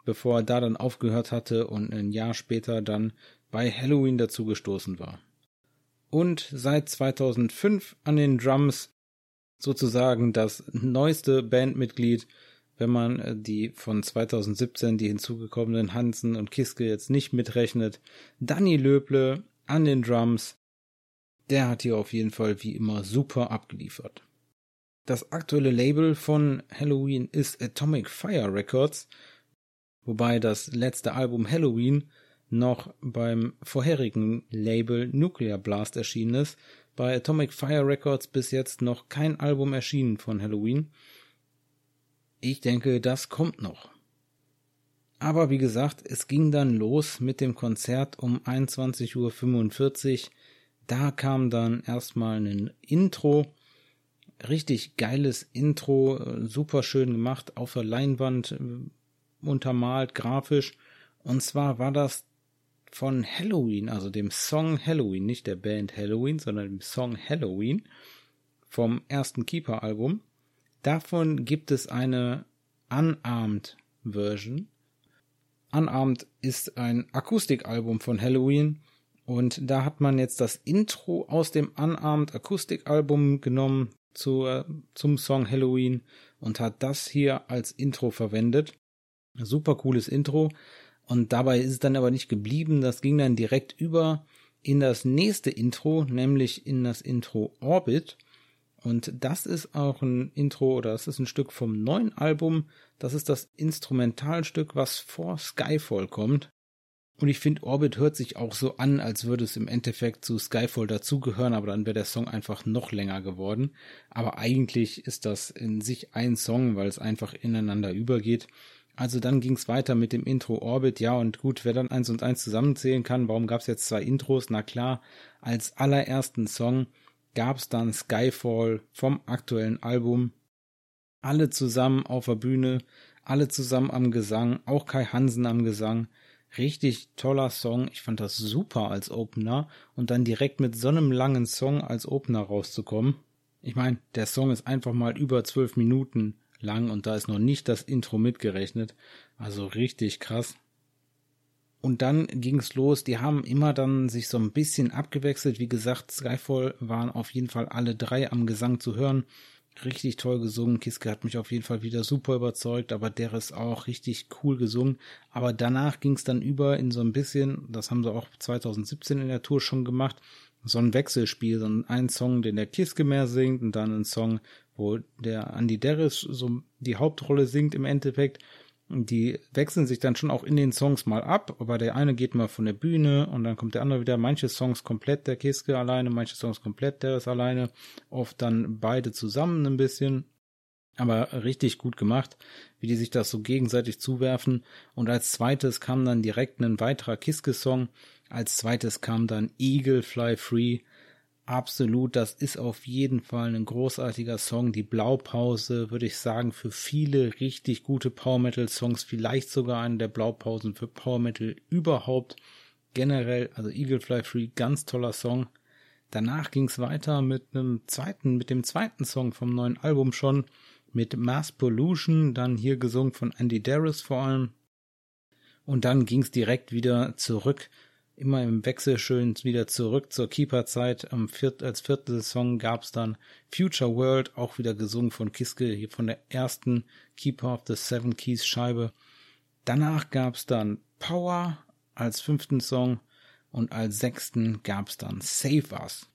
[0.04, 3.12] bevor er da dann aufgehört hatte und ein Jahr später dann
[3.50, 5.18] bei Halloween dazugestoßen war.
[6.16, 8.88] Und seit 2005 an den Drums
[9.58, 12.26] sozusagen das neueste Bandmitglied
[12.78, 18.00] wenn man äh, die von 2017 die hinzugekommenen Hansen und Kiske jetzt nicht mitrechnet.
[18.40, 20.56] Danny Löble an den Drums.
[21.48, 24.22] Der hat hier auf jeden Fall wie immer super abgeliefert.
[25.06, 29.08] Das aktuelle Label von Halloween ist Atomic Fire Records,
[30.04, 32.10] wobei das letzte Album Halloween
[32.50, 36.58] noch beim vorherigen Label Nuclear Blast erschienen ist.
[36.94, 40.90] Bei Atomic Fire Records bis jetzt noch kein Album erschienen von Halloween.
[42.40, 43.90] Ich denke, das kommt noch.
[45.18, 49.16] Aber wie gesagt, es ging dann los mit dem Konzert um 21.45
[50.24, 50.30] Uhr.
[50.86, 53.54] Da kam dann erstmal ein Intro.
[54.48, 60.74] Richtig geiles Intro, super schön gemacht, auf der Leinwand äh, untermalt, grafisch.
[61.20, 62.24] Und zwar war das
[62.90, 67.82] von Halloween, also dem Song Halloween, nicht der Band Halloween, sondern dem Song Halloween
[68.68, 70.20] vom ersten Keeper-Album.
[70.82, 72.44] Davon gibt es eine
[72.90, 74.68] Unarmed Version.
[75.72, 78.80] Unarmed ist ein Akustikalbum von Halloween
[79.24, 85.50] und da hat man jetzt das Intro aus dem Unarmed Akustikalbum genommen zur, zum Song
[85.50, 86.02] Halloween
[86.38, 88.72] und hat das hier als Intro verwendet.
[89.34, 90.50] Super cooles Intro.
[91.06, 92.80] Und dabei ist es dann aber nicht geblieben.
[92.80, 94.24] Das ging dann direkt über
[94.62, 98.18] in das nächste Intro, nämlich in das Intro Orbit.
[98.82, 102.66] Und das ist auch ein Intro oder das ist ein Stück vom neuen Album.
[102.98, 106.50] Das ist das Instrumentalstück, was vor Skyfall kommt.
[107.18, 110.38] Und ich finde, Orbit hört sich auch so an, als würde es im Endeffekt zu
[110.38, 113.74] Skyfall dazugehören, aber dann wäre der Song einfach noch länger geworden.
[114.10, 118.48] Aber eigentlich ist das in sich ein Song, weil es einfach ineinander übergeht.
[118.96, 122.08] Also dann ging es weiter mit dem Intro Orbit, ja und gut, wer dann eins
[122.08, 124.48] und eins zusammenzählen kann, warum gab es jetzt zwei Intros?
[124.48, 125.02] Na klar,
[125.42, 126.86] als allerersten Song
[127.34, 130.32] gab es dann Skyfall vom aktuellen Album.
[131.20, 132.78] Alle zusammen auf der Bühne,
[133.22, 136.08] alle zusammen am Gesang, auch Kai Hansen am Gesang.
[136.56, 137.88] Richtig toller Song.
[137.92, 142.08] Ich fand das super als Opener und dann direkt mit so einem langen Song als
[142.08, 143.16] Opener rauszukommen.
[143.60, 147.38] Ich meine, der Song ist einfach mal über zwölf Minuten lang und da ist noch
[147.38, 148.94] nicht das Intro mitgerechnet.
[149.38, 150.56] Also richtig krass.
[151.80, 153.04] Und dann ging's los.
[153.04, 155.58] Die haben immer dann sich so ein bisschen abgewechselt.
[155.58, 159.24] Wie gesagt, Skyfall waren auf jeden Fall alle drei am Gesang zu hören.
[159.84, 160.80] Richtig toll gesungen.
[160.80, 164.56] Kiske hat mich auf jeden Fall wieder super überzeugt, aber der ist auch richtig cool
[164.56, 164.98] gesungen.
[165.30, 169.28] Aber danach ging's dann über in so ein bisschen, das haben sie auch 2017 in
[169.28, 170.16] der Tour schon gemacht,
[170.64, 174.40] so ein Wechselspiel, so ein Song, den der Kiske mehr singt und dann ein Song,
[174.76, 178.42] wo der Andy Darris so die Hauptrolle singt im Endeffekt.
[178.88, 182.36] Die wechseln sich dann schon auch in den Songs mal ab, aber der eine geht
[182.36, 184.16] mal von der Bühne und dann kommt der andere wieder.
[184.16, 187.70] Manche Songs komplett der Kiske alleine, manche Songs komplett der ist alleine,
[188.10, 190.24] oft dann beide zusammen ein bisschen.
[190.98, 192.38] Aber richtig gut gemacht,
[192.80, 194.64] wie die sich das so gegenseitig zuwerfen.
[194.94, 197.88] Und als zweites kam dann direkt ein weiterer Kiske-Song.
[198.30, 200.80] Als zweites kam dann Eagle Fly Free
[201.46, 204.72] Absolut, das ist auf jeden Fall ein großartiger Song.
[204.72, 209.96] Die Blaupause, würde ich sagen, für viele richtig gute Power Metal Songs, vielleicht sogar eine
[209.96, 212.34] der Blaupausen für Power Metal überhaupt.
[212.94, 215.46] Generell, also Eagle Fly Free, ganz toller Song.
[216.10, 220.46] Danach ging es weiter mit einem zweiten, mit dem zweiten Song vom neuen Album schon,
[220.92, 224.50] mit Mass Pollution, dann hier gesungen von Andy Darris vor allem.
[225.64, 227.70] Und dann ging es direkt wieder zurück
[228.16, 231.08] immer im Wechsel schön wieder zurück zur Keeper-Zeit.
[231.28, 233.16] Viert, als vierte Song gab's dann
[233.54, 236.84] Future World, auch wieder gesungen von Kiske, hier von der ersten
[237.16, 238.92] Keeper of the Seven Keys Scheibe.
[239.64, 241.58] Danach gab's dann Power
[241.94, 243.00] als fünften Song
[243.50, 246.06] und als sechsten gab's dann Save Us.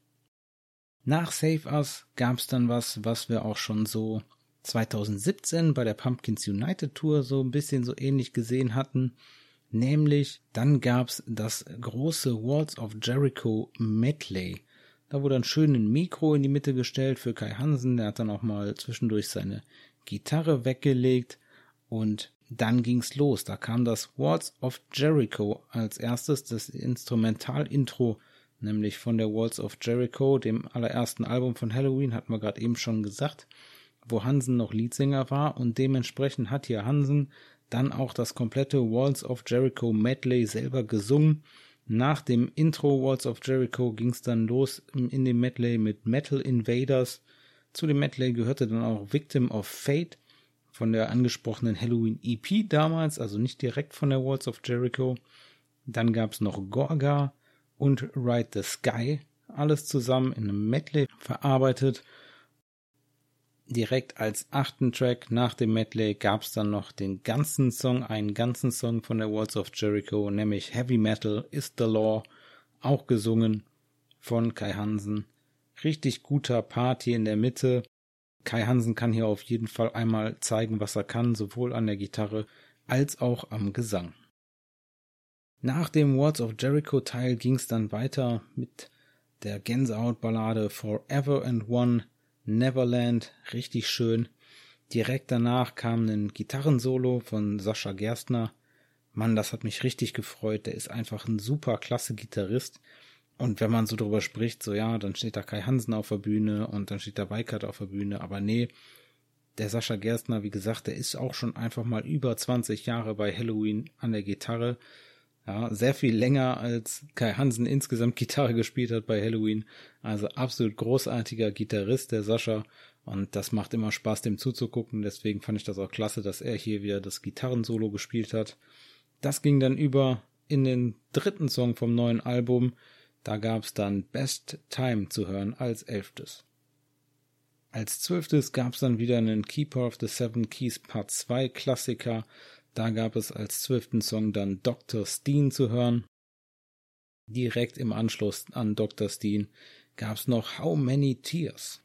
[1.04, 4.22] Nach Save Us gab's dann was, was wir auch schon so
[4.64, 9.16] 2017 bei der Pumpkins United Tour so ein bisschen so ähnlich gesehen hatten.
[9.72, 14.62] Nämlich, dann gab's das große Walls of Jericho Medley.
[15.10, 17.98] Da wurde ein Mikro in die Mitte gestellt für Kai Hansen.
[17.98, 19.62] Der hat dann auch mal zwischendurch seine
[20.06, 21.40] Gitarre weggelegt.
[21.90, 23.46] Und dann ging's los.
[23.46, 28.20] Da kam das Walls of Jericho als erstes, das Instrumental-Intro,
[28.60, 32.76] nämlich von der Walls of Jericho, dem allerersten Album von Halloween, hatten wir gerade eben
[32.76, 33.48] schon gesagt,
[34.08, 37.32] wo Hansen noch Leadsänger war und dementsprechend hat hier Hansen
[37.72, 41.44] dann auch das komplette Walls of Jericho Medley selber gesungen.
[41.88, 46.40] Nach dem Intro Walls of Jericho ging es dann los in dem Medley mit Metal
[46.40, 47.24] Invaders.
[47.74, 50.18] Zu dem Medley gehörte dann auch Victim of Fate
[50.72, 55.16] von der angesprochenen Halloween EP damals, also nicht direkt von der Walls of Jericho.
[55.86, 57.34] Dann gab es noch Gorga
[57.78, 62.04] und Ride the Sky, alles zusammen in einem Medley verarbeitet
[63.72, 68.34] direkt als achten Track nach dem Medley gab es dann noch den ganzen Song, einen
[68.34, 72.24] ganzen Song von der Walls of Jericho, nämlich Heavy Metal is the Law,
[72.82, 73.64] auch gesungen
[74.20, 75.26] von Kai Hansen.
[75.84, 77.84] Richtig guter Party in der Mitte.
[78.44, 81.98] Kai Hansen kann hier auf jeden Fall einmal zeigen, was er kann, sowohl an der
[81.98, 82.46] Gitarre
[82.88, 84.14] als auch am Gesang.
[85.62, 88.90] Nach dem Words of Jericho Teil ging es dann weiter mit
[89.44, 92.06] der Gänsehautballade Forever and One
[92.44, 94.28] Neverland, richtig schön.
[94.94, 98.54] Direkt danach kam ein Gitarrensolo von Sascha Gerstner.
[99.14, 100.66] Mann, das hat mich richtig gefreut.
[100.66, 102.82] Der ist einfach ein super klasse Gitarrist.
[103.38, 106.18] Und wenn man so drüber spricht, so ja, dann steht da Kai Hansen auf der
[106.18, 108.22] Bühne und dann steht da Weikert auf der Bühne.
[108.22, 108.68] Aber nee,
[109.58, 113.32] der Sascha Gerstner, wie gesagt, der ist auch schon einfach mal über 20 Jahre bei
[113.36, 114.78] Halloween an der Gitarre.
[115.48, 119.66] Ja, sehr viel länger als Kai Hansen insgesamt Gitarre gespielt hat bei Halloween.
[120.02, 122.64] Also absolut großartiger Gitarrist, der Sascha.
[123.04, 125.02] Und das macht immer Spaß, dem zuzugucken.
[125.02, 128.58] Deswegen fand ich das auch klasse, dass er hier wieder das Gitarrensolo gespielt hat.
[129.22, 132.74] Das ging dann über in den dritten Song vom neuen Album.
[133.24, 136.44] Da gab es dann Best Time zu hören als elftes.
[137.72, 142.26] Als zwölftes gab es dann wieder einen Keeper of the Seven Keys Part 2 Klassiker.
[142.74, 145.06] Da gab es als zwölften Song dann Dr.
[145.06, 146.06] Steen zu hören.
[147.28, 149.10] Direkt im Anschluss an Dr.
[149.10, 149.48] Steen
[149.96, 151.82] gab es noch How Many Tears.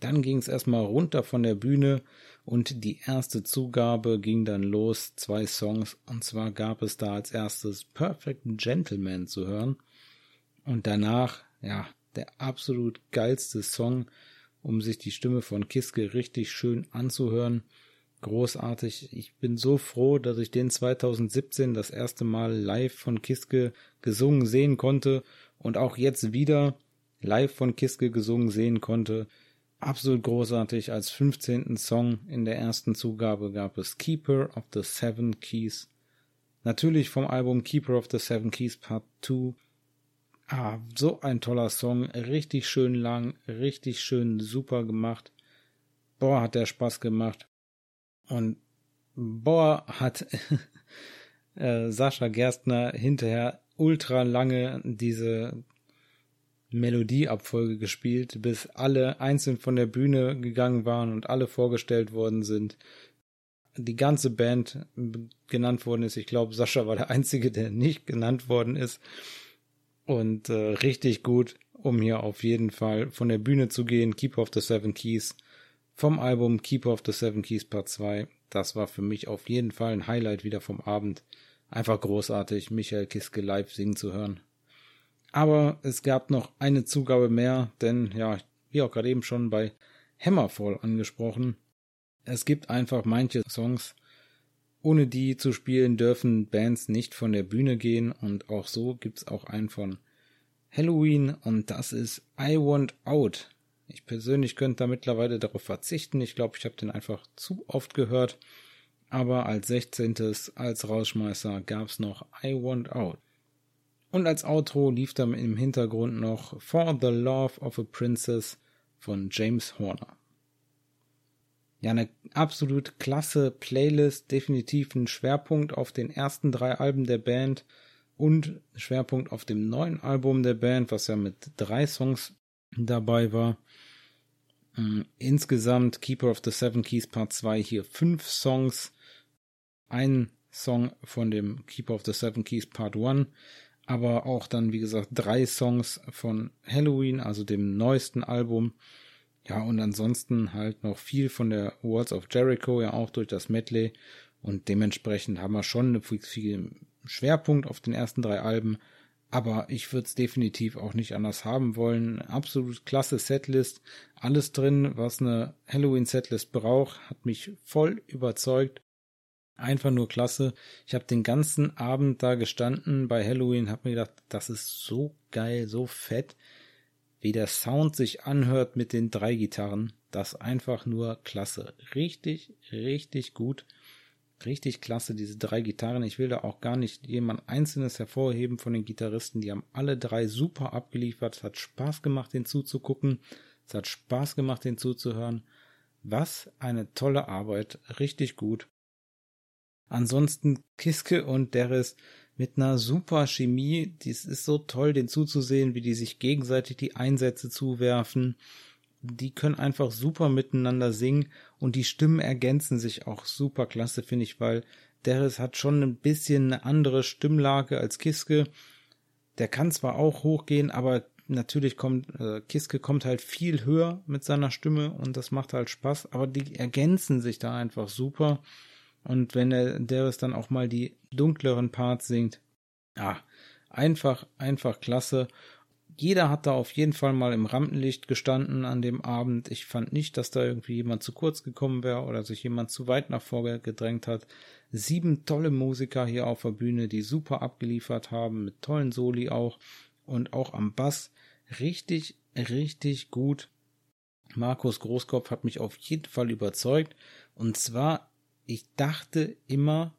[0.00, 2.02] Dann ging es erstmal runter von der Bühne
[2.44, 7.32] und die erste Zugabe ging dann los, zwei Songs, und zwar gab es da als
[7.32, 9.76] erstes Perfect Gentleman zu hören
[10.64, 14.06] und danach, ja, der absolut geilste Song,
[14.62, 17.64] um sich die Stimme von Kiske richtig schön anzuhören.
[18.20, 19.16] Großartig.
[19.16, 24.46] Ich bin so froh, dass ich den 2017 das erste Mal live von Kiske gesungen
[24.46, 25.22] sehen konnte
[25.58, 26.76] und auch jetzt wieder
[27.20, 29.28] live von Kiske gesungen sehen konnte.
[29.78, 30.90] Absolut großartig.
[30.90, 31.76] Als 15.
[31.76, 35.88] Song in der ersten Zugabe gab es Keeper of the Seven Keys.
[36.64, 39.54] Natürlich vom Album Keeper of the Seven Keys Part 2.
[40.48, 42.06] Ah, so ein toller Song.
[42.06, 45.32] Richtig schön lang, richtig schön super gemacht.
[46.18, 47.46] Boah, hat der Spaß gemacht.
[48.28, 48.56] Und
[49.14, 50.26] boah, hat
[51.54, 55.64] äh, Sascha Gerstner hinterher ultra lange diese
[56.70, 62.76] Melodieabfolge gespielt, bis alle einzeln von der Bühne gegangen waren und alle vorgestellt worden sind.
[63.76, 64.86] Die ganze Band
[65.46, 66.16] genannt worden ist.
[66.16, 69.00] Ich glaube, Sascha war der Einzige, der nicht genannt worden ist.
[70.04, 74.16] Und äh, richtig gut, um hier auf jeden Fall von der Bühne zu gehen.
[74.16, 75.36] Keep of the Seven Keys
[75.98, 78.28] vom Album Keep of the Seven Keys Part 2.
[78.50, 81.24] Das war für mich auf jeden Fall ein Highlight wieder vom Abend.
[81.70, 84.38] Einfach großartig, Michael Kiske live singen zu hören.
[85.32, 88.38] Aber es gab noch eine Zugabe mehr, denn ja,
[88.70, 89.72] wie auch gerade eben schon bei
[90.20, 91.56] Hammerfall angesprochen,
[92.24, 93.96] es gibt einfach manche Songs,
[94.80, 99.26] ohne die zu spielen dürfen Bands nicht von der Bühne gehen und auch so gibt's
[99.26, 99.98] auch einen von
[100.70, 103.50] Halloween und das ist I Want Out.
[103.88, 106.20] Ich persönlich könnte da mittlerweile darauf verzichten.
[106.20, 108.38] Ich glaube, ich habe den einfach zu oft gehört.
[109.10, 110.14] Aber als 16.
[110.54, 113.18] als Rausschmeißer gab's noch I Want Out.
[114.10, 118.58] Und als Outro lief dann im Hintergrund noch For the Love of a Princess
[118.98, 120.16] von James Horner.
[121.80, 127.64] Ja, eine absolut klasse Playlist, definitiv ein Schwerpunkt auf den ersten drei Alben der Band
[128.16, 132.34] und Schwerpunkt auf dem neuen Album der Band, was ja mit drei Songs
[132.76, 133.56] dabei war.
[134.76, 138.92] Mm, insgesamt Keeper of the Seven Keys Part 2 hier fünf Songs,
[139.88, 143.26] ein Song von dem Keeper of the Seven Keys Part 1
[143.88, 148.74] aber auch dann, wie gesagt, drei Songs von Halloween, also dem neuesten Album.
[149.48, 153.48] Ja, und ansonsten halt noch viel von der Walls of Jericho, ja auch durch das
[153.48, 153.94] Medley.
[154.42, 158.76] Und dementsprechend haben wir schon einen Schwerpunkt auf den ersten drei Alben.
[159.30, 162.22] Aber ich würde es definitiv auch nicht anders haben wollen.
[162.22, 163.82] Absolut klasse Setlist.
[164.14, 166.98] Alles drin, was eine Halloween-Setlist braucht.
[167.10, 168.80] Hat mich voll überzeugt.
[169.56, 170.54] Einfach nur klasse.
[170.86, 175.14] Ich habe den ganzen Abend da gestanden bei Halloween, habe mir gedacht, das ist so
[175.30, 176.36] geil, so fett,
[177.20, 179.92] wie der Sound sich anhört mit den drei Gitarren.
[180.10, 181.74] Das einfach nur klasse.
[181.94, 183.66] Richtig, richtig gut.
[184.44, 186.04] Richtig klasse, diese drei Gitarren.
[186.04, 189.40] Ich will da auch gar nicht jemand Einzelnes hervorheben von den Gitarristen.
[189.40, 191.36] Die haben alle drei super abgeliefert.
[191.36, 193.18] Es hat Spaß gemacht, den zuzugucken.
[193.66, 195.42] Es hat Spaß gemacht, den zuzuhören.
[196.04, 197.80] Was eine tolle Arbeit.
[197.98, 198.68] Richtig gut.
[199.88, 201.96] Ansonsten Kiske und Derris
[202.36, 203.94] mit einer super Chemie.
[204.02, 208.36] Dies ist so toll, den zuzusehen, wie die sich gegenseitig die Einsätze zuwerfen.
[209.00, 214.24] Die können einfach super miteinander singen und die Stimmen ergänzen sich auch super klasse, finde
[214.24, 214.64] ich, weil
[215.04, 218.44] Derris hat schon ein bisschen eine andere Stimmlage als Kiske.
[219.38, 224.24] Der kann zwar auch hochgehen, aber natürlich kommt äh, Kiske kommt halt viel höher mit
[224.24, 228.40] seiner Stimme und das macht halt Spaß, aber die ergänzen sich da einfach super
[229.04, 232.40] und wenn er Darius dann auch mal die dunkleren Parts singt,
[232.96, 233.18] ja,
[233.70, 235.28] einfach, einfach klasse.
[236.00, 239.50] Jeder hat da auf jeden Fall mal im Rampenlicht gestanden an dem Abend.
[239.50, 242.86] Ich fand nicht, dass da irgendwie jemand zu kurz gekommen wäre oder sich jemand zu
[242.86, 244.26] weit nach vorne gedrängt hat.
[244.70, 249.58] Sieben tolle Musiker hier auf der Bühne, die super abgeliefert haben, mit tollen Soli auch
[250.06, 251.10] und auch am Bass.
[251.58, 253.48] Richtig, richtig gut.
[254.34, 256.94] Markus Großkopf hat mich auf jeden Fall überzeugt.
[257.34, 258.08] Und zwar
[258.50, 259.94] ich dachte immer,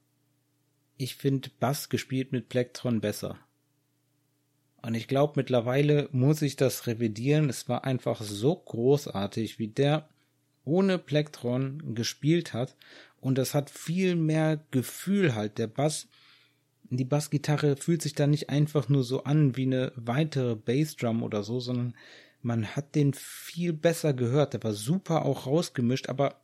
[0.98, 3.38] ich finde Bass gespielt mit Plektron besser.
[4.82, 7.50] Und ich glaube, mittlerweile muss ich das revidieren.
[7.50, 10.08] Es war einfach so großartig, wie der
[10.64, 12.76] ohne Plektron gespielt hat
[13.22, 15.58] und das hat viel mehr Gefühl halt.
[15.58, 16.08] Der Bass,
[16.90, 21.44] die Bassgitarre fühlt sich da nicht einfach nur so an wie eine weitere Bassdrum oder
[21.44, 21.96] so, sondern
[22.42, 24.54] man hat den viel besser gehört.
[24.54, 26.40] Der war super auch rausgemischt, aber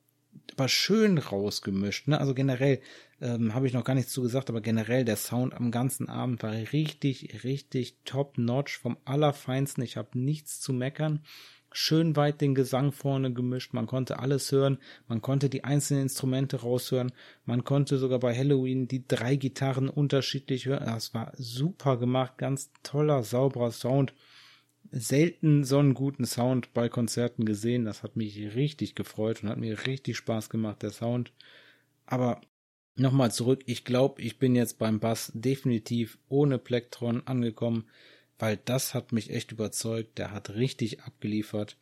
[0.58, 2.08] war schön rausgemischt.
[2.08, 2.20] Ne?
[2.20, 2.80] Also generell
[3.22, 6.44] ähm, habe ich noch gar nichts zu gesagt, aber generell der Sound am ganzen Abend
[6.44, 9.84] war richtig, richtig top-notch vom Allerfeinsten.
[9.84, 11.22] Ich habe nichts zu meckern.
[11.78, 14.78] Schön weit den Gesang vorne gemischt, man konnte alles hören,
[15.10, 17.12] man konnte die einzelnen Instrumente raushören,
[17.44, 20.86] man konnte sogar bei Halloween die drei Gitarren unterschiedlich hören.
[20.86, 24.14] Das war super gemacht, ganz toller, sauberer Sound
[24.98, 27.84] selten so einen guten Sound bei Konzerten gesehen.
[27.84, 31.34] Das hat mich richtig gefreut und hat mir richtig Spaß gemacht, der Sound.
[32.06, 32.40] Aber
[32.96, 37.86] nochmal zurück, ich glaube, ich bin jetzt beim Bass definitiv ohne Plektron angekommen,
[38.40, 40.18] weil das hat mich echt überzeugt.
[40.18, 41.78] Der hat richtig abgeliefert.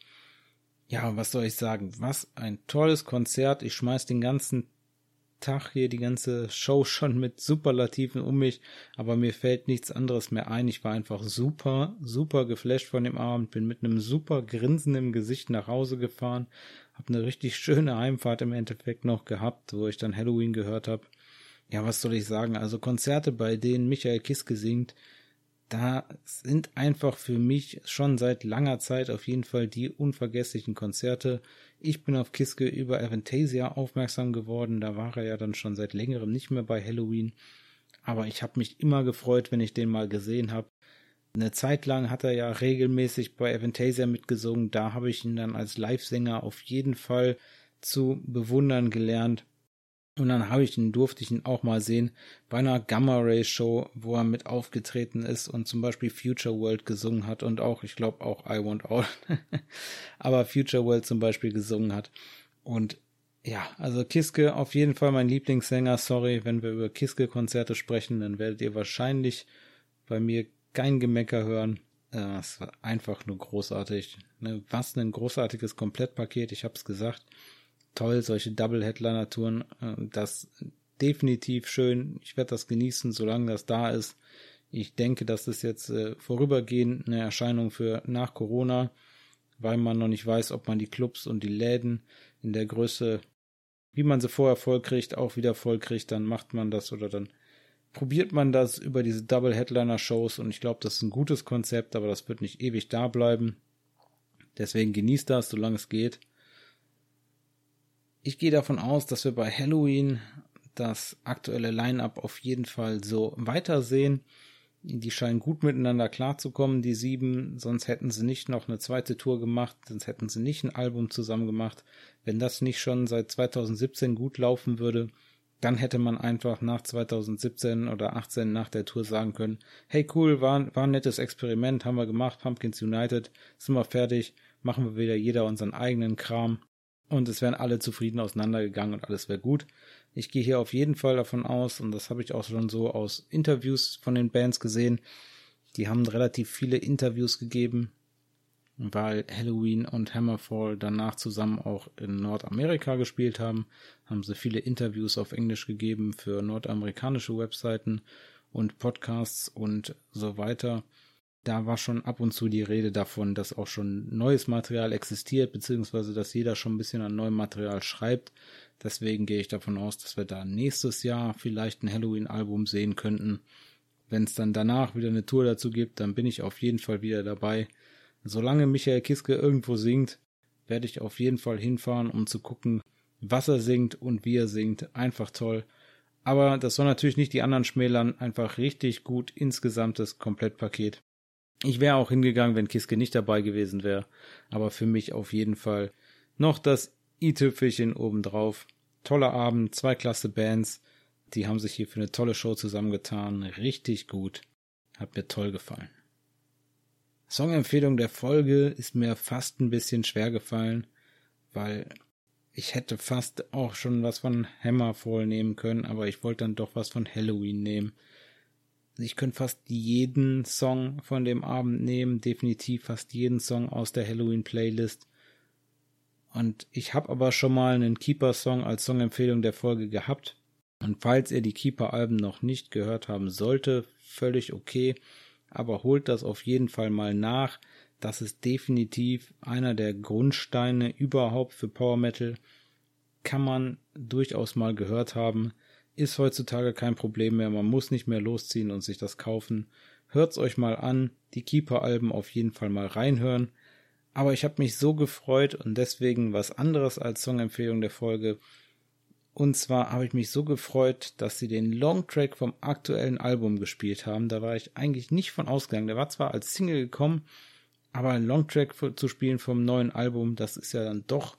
[0.87, 1.91] Ja, was soll ich sagen?
[1.99, 3.61] Was ein tolles Konzert.
[3.61, 4.67] Ich schmeiß den ganzen
[5.43, 8.61] Tag hier die ganze Show schon mit Superlativen um mich,
[8.95, 10.69] aber mir fällt nichts anderes mehr ein.
[10.69, 15.49] Ich war einfach super, super geflasht von dem Abend, bin mit einem super Grinsen Gesicht
[15.49, 16.47] nach Hause gefahren,
[16.93, 21.03] habe eine richtig schöne Heimfahrt im Endeffekt noch gehabt, wo ich dann Halloween gehört habe.
[21.69, 22.55] Ja, was soll ich sagen?
[22.55, 24.95] Also Konzerte, bei denen Michael Kiske singt,
[25.73, 31.41] da sind einfach für mich schon seit langer Zeit auf jeden Fall die unvergesslichen Konzerte.
[31.79, 35.93] Ich bin auf Kiske über Aventasia aufmerksam geworden, da war er ja dann schon seit
[35.93, 37.33] längerem nicht mehr bei Halloween.
[38.03, 40.69] Aber ich habe mich immer gefreut, wenn ich den mal gesehen habe.
[41.33, 45.55] Eine Zeit lang hat er ja regelmäßig bei Aventasia mitgesungen, da habe ich ihn dann
[45.55, 47.37] als Live-Sänger auf jeden Fall
[47.81, 49.43] zu bewundern gelernt.
[50.17, 52.11] Und dann habe ich ihn, durfte ich ihn auch mal sehen
[52.47, 56.85] bei einer Gamma Ray Show, wo er mit aufgetreten ist und zum Beispiel Future World
[56.85, 59.07] gesungen hat und auch, ich glaube auch I Want All,
[60.19, 62.11] aber Future World zum Beispiel gesungen hat.
[62.63, 62.97] Und
[63.43, 65.97] ja, also Kiske auf jeden Fall mein Lieblingssänger.
[65.97, 69.47] Sorry, wenn wir über Kiske-Konzerte sprechen, dann werdet ihr wahrscheinlich
[70.07, 71.79] bei mir kein Gemecker hören.
[72.11, 74.19] Äh, es war einfach nur großartig.
[74.39, 77.25] Ne, was ein großartiges Komplettpaket, ich hab's gesagt
[77.95, 79.63] toll, solche Double-Headliner-Touren.
[79.81, 80.47] Äh, das
[81.01, 82.19] definitiv schön.
[82.21, 84.17] Ich werde das genießen, solange das da ist.
[84.71, 88.91] Ich denke, das ist jetzt äh, vorübergehend eine Erscheinung für nach Corona,
[89.59, 92.03] weil man noch nicht weiß, ob man die Clubs und die Läden
[92.41, 93.21] in der Größe,
[93.93, 96.11] wie man sie vorher voll kriegt, auch wieder voll kriegt.
[96.11, 97.29] Dann macht man das oder dann
[97.93, 101.45] probiert man das über diese Double Headliner Shows und ich glaube, das ist ein gutes
[101.45, 103.57] Konzept, aber das wird nicht ewig da bleiben.
[104.57, 106.19] Deswegen genießt das, solange es geht.
[108.25, 110.21] Ich gehe davon aus, dass wir bei Halloween
[110.75, 114.21] das aktuelle Line-up auf jeden Fall so weitersehen.
[114.81, 119.41] Die scheinen gut miteinander klarzukommen, die sieben, sonst hätten sie nicht noch eine zweite Tour
[119.41, 121.83] gemacht, sonst hätten sie nicht ein Album zusammen gemacht.
[122.23, 125.09] Wenn das nicht schon seit 2017 gut laufen würde,
[125.59, 130.39] dann hätte man einfach nach 2017 oder 18 nach der Tour sagen können, hey cool,
[130.39, 134.95] war, war ein nettes Experiment, haben wir gemacht, Pumpkins United, sind wir fertig, machen wir
[134.95, 136.59] wieder jeder unseren eigenen Kram
[137.09, 139.65] und es wären alle zufrieden auseinandergegangen und alles wäre gut.
[140.15, 142.91] Ich gehe hier auf jeden Fall davon aus, und das habe ich auch schon so
[142.91, 144.99] aus Interviews von den Bands gesehen,
[145.75, 147.91] die haben relativ viele Interviews gegeben,
[148.77, 153.65] weil Halloween und Hammerfall danach zusammen auch in Nordamerika gespielt haben,
[154.05, 158.01] haben sie viele Interviews auf Englisch gegeben für nordamerikanische Webseiten
[158.51, 160.83] und Podcasts und so weiter
[161.43, 165.51] da war schon ab und zu die Rede davon, dass auch schon neues Material existiert,
[165.51, 168.31] beziehungsweise dass jeder schon ein bisschen an neuem Material schreibt.
[168.81, 173.41] Deswegen gehe ich davon aus, dass wir da nächstes Jahr vielleicht ein Halloween-Album sehen könnten.
[174.09, 177.01] Wenn es dann danach wieder eine Tour dazu gibt, dann bin ich auf jeden Fall
[177.01, 177.67] wieder dabei.
[178.23, 180.19] Solange Michael Kiske irgendwo singt,
[180.67, 182.81] werde ich auf jeden Fall hinfahren, um zu gucken,
[183.19, 184.95] was er singt und wie er singt.
[184.95, 185.65] Einfach toll.
[186.23, 188.17] Aber das soll natürlich nicht die anderen schmälern.
[188.19, 191.01] Einfach richtig gut insgesamtes Komplettpaket.
[191.63, 194.05] Ich wäre auch hingegangen, wenn Kiske nicht dabei gewesen wäre.
[194.49, 195.91] Aber für mich auf jeden Fall
[196.37, 198.67] noch das i-Tüpfelchen obendrauf.
[199.03, 200.81] Toller Abend, zwei klasse Bands.
[201.33, 203.43] Die haben sich hier für eine tolle Show zusammengetan.
[203.43, 204.41] Richtig gut.
[204.97, 205.89] Hat mir toll gefallen.
[207.29, 210.85] Songempfehlung der Folge ist mir fast ein bisschen schwer gefallen,
[211.51, 211.89] weil
[212.53, 216.75] ich hätte fast auch schon was von Hammerfall nehmen können, aber ich wollte dann doch
[216.75, 217.93] was von Halloween nehmen.
[218.97, 224.07] Ich könnte fast jeden Song von dem Abend nehmen, definitiv fast jeden Song aus der
[224.07, 225.07] Halloween-Playlist.
[226.29, 230.35] Und ich habe aber schon mal einen Keeper-Song als Songempfehlung der Folge gehabt.
[230.79, 234.95] Und falls ihr die Keeper-Alben noch nicht gehört haben sollte, völlig okay.
[235.49, 237.59] Aber holt das auf jeden Fall mal nach.
[237.99, 242.35] Das ist definitiv einer der Grundsteine überhaupt für Power Metal.
[243.23, 245.53] kann man durchaus mal gehört haben.
[245.95, 247.49] Ist heutzutage kein Problem mehr.
[247.49, 249.67] Man muss nicht mehr losziehen und sich das kaufen.
[250.07, 251.11] Hört's euch mal an.
[251.33, 253.51] Die Keeper-Alben auf jeden Fall mal reinhören.
[254.13, 258.39] Aber ich habe mich so gefreut und deswegen was anderes als Songempfehlung der Folge.
[259.33, 264.05] Und zwar habe ich mich so gefreut, dass sie den Longtrack vom aktuellen Album gespielt
[264.05, 264.29] haben.
[264.29, 265.87] Da war ich eigentlich nicht von ausgegangen.
[265.87, 267.23] Der war zwar als Single gekommen,
[267.91, 271.37] aber ein Longtrack zu spielen vom neuen Album, das ist ja dann doch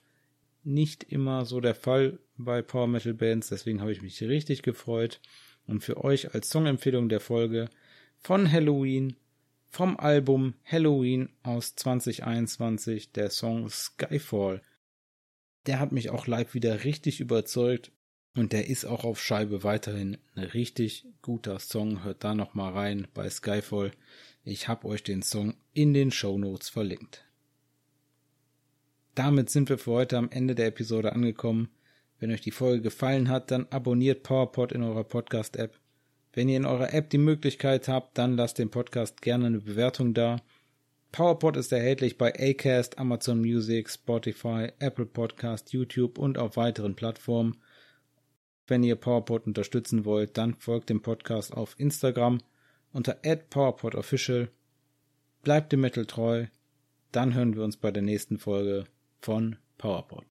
[0.65, 3.49] nicht immer so der Fall bei Power Metal Bands.
[3.49, 5.21] Deswegen habe ich mich richtig gefreut.
[5.67, 7.69] Und für euch als Songempfehlung der Folge
[8.19, 9.15] von Halloween
[9.75, 14.61] vom Album Halloween aus 2021 der Song Skyfall.
[15.65, 17.91] Der hat mich auch live wieder richtig überzeugt
[18.35, 22.05] und der ist auch auf Scheibe weiterhin ein richtig guter Song.
[22.05, 23.91] Hört da noch mal rein bei Skyfall.
[24.45, 27.24] Ich habe euch den Song in den Show Notes verlinkt.
[29.15, 31.69] Damit sind wir für heute am Ende der Episode angekommen.
[32.19, 35.79] Wenn euch die Folge gefallen hat, dann abonniert PowerPod in eurer Podcast-App.
[36.33, 40.13] Wenn ihr in eurer App die Möglichkeit habt, dann lasst dem Podcast gerne eine Bewertung
[40.13, 40.41] da.
[41.13, 47.55] PowerPod ist erhältlich bei Acast, Amazon Music, Spotify, Apple Podcast, YouTube und auf weiteren Plattformen.
[48.67, 52.41] Wenn ihr PowerPod unterstützen wollt, dann folgt dem Podcast auf Instagram
[52.91, 53.13] unter
[53.49, 54.49] @powerpodofficial.
[55.41, 56.47] Bleibt dem Metal treu.
[57.13, 58.83] Dann hören wir uns bei der nächsten Folge
[59.21, 60.25] von PowerPod.